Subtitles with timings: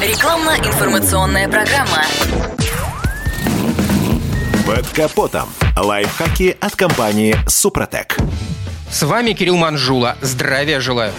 [0.00, 2.04] Рекламно-информационная программа.
[4.64, 5.48] Под капотом.
[5.76, 8.16] Лайфхаки от компании «Супротек».
[8.90, 10.16] С вами Кирилл Манжула.
[10.22, 11.12] Здравия желаю.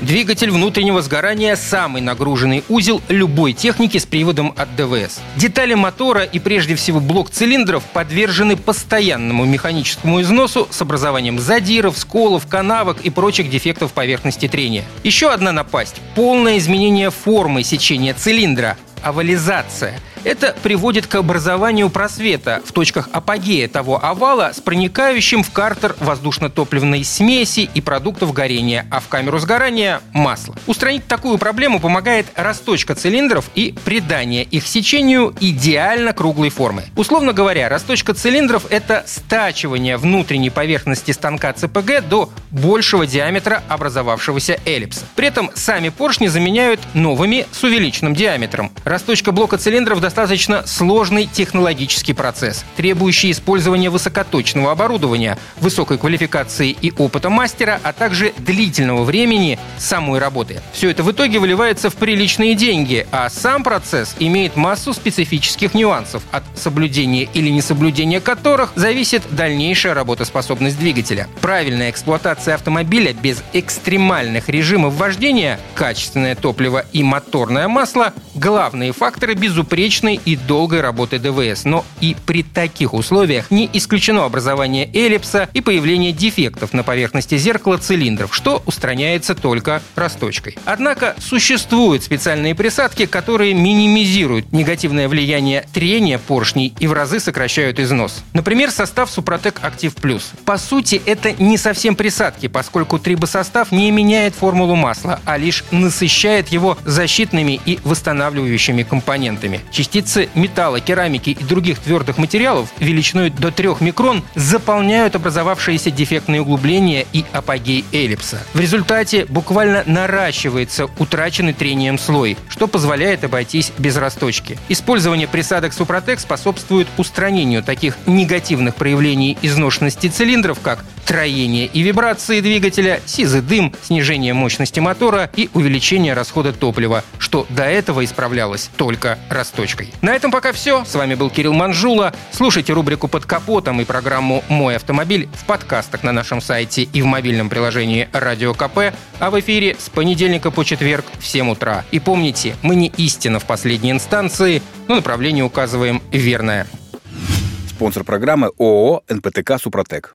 [0.00, 5.20] Двигатель внутреннего сгорания– самый нагруженный узел любой техники с приводом от ДВС.
[5.34, 12.46] Детали мотора и прежде всего блок цилиндров подвержены постоянному механическому износу с образованием задиров, сколов,
[12.46, 14.84] канавок и прочих дефектов поверхности трения.
[15.02, 22.72] Еще одна напасть– полное изменение формы сечения цилиндра– овализация– это приводит к образованию просвета в
[22.72, 29.08] точках апогея того овала с проникающим в картер воздушно-топливной смеси и продуктов горения, а в
[29.08, 30.54] камеру сгорания– масло.
[30.66, 36.84] Устранить такую проблему помогает расточка цилиндров и придание их сечению идеально круглой формы.
[36.94, 45.06] Условно говоря, расточка цилиндров– это стачивание внутренней поверхности станка ЦПГ до большего диаметра образовавшегося эллипса.
[45.16, 48.70] При этом сами поршни заменяют новыми с увеличенным диаметром.
[48.84, 50.17] Расточка блока цилиндров достаточно
[50.66, 59.04] сложный технологический процесс, требующий использования высокоточного оборудования, высокой квалификации и опыта мастера, а также длительного
[59.04, 60.60] времени самой работы.
[60.72, 66.22] Все это в итоге выливается в приличные деньги, а сам процесс имеет массу специфических нюансов,
[66.32, 71.28] от соблюдения или несоблюдения которых зависит дальнейшая работоспособность двигателя.
[71.40, 79.97] Правильная эксплуатация автомобиля без экстремальных режимов вождения, качественное топливо и моторное масло– главные факторы безупречной
[79.98, 85.60] приличной и долгой работы ДВС, но и при таких условиях не исключено образование эллипса и
[85.60, 90.56] появление дефектов на поверхности зеркала цилиндров, что устраняется только расточкой.
[90.64, 98.22] Однако существуют специальные присадки, которые минимизируют негативное влияние трения поршней и в разы сокращают износ.
[98.32, 100.30] Например, состав Супротек Актив Плюс.
[100.44, 106.48] По сути, это не совсем присадки, поскольку трибосостав не меняет формулу масла, а лишь насыщает
[106.48, 109.60] его защитными и восстанавливающими компонентами.
[109.88, 117.06] Частицы металла, керамики и других твердых материалов величиной до 3 микрон заполняют образовавшиеся дефектные углубления
[117.14, 118.42] и апогей эллипса.
[118.52, 124.58] В результате буквально наращивается утраченный трением слой, что позволяет обойтись без расточки.
[124.68, 133.00] Использование присадок Супротек способствует устранению таких негативных проявлений изношенности цилиндров, как троение и вибрации двигателя,
[133.06, 139.90] сизый дым, снижение мощности мотора и увеличение расхода топлива, что до этого исправлялось только расточкой.
[140.02, 140.84] На этом пока все.
[140.84, 142.12] С вами был Кирилл Манжула.
[142.30, 147.06] Слушайте рубрику «Под капотом» и программу «Мой автомобиль» в подкастах на нашем сайте и в
[147.06, 151.86] мобильном приложении «Радио КП», а в эфире с понедельника по четверг в 7 утра.
[151.90, 156.66] И помните, мы не истина в последней инстанции, но направление указываем верное.
[157.70, 160.14] Спонсор программы ООО «НПТК Супротек».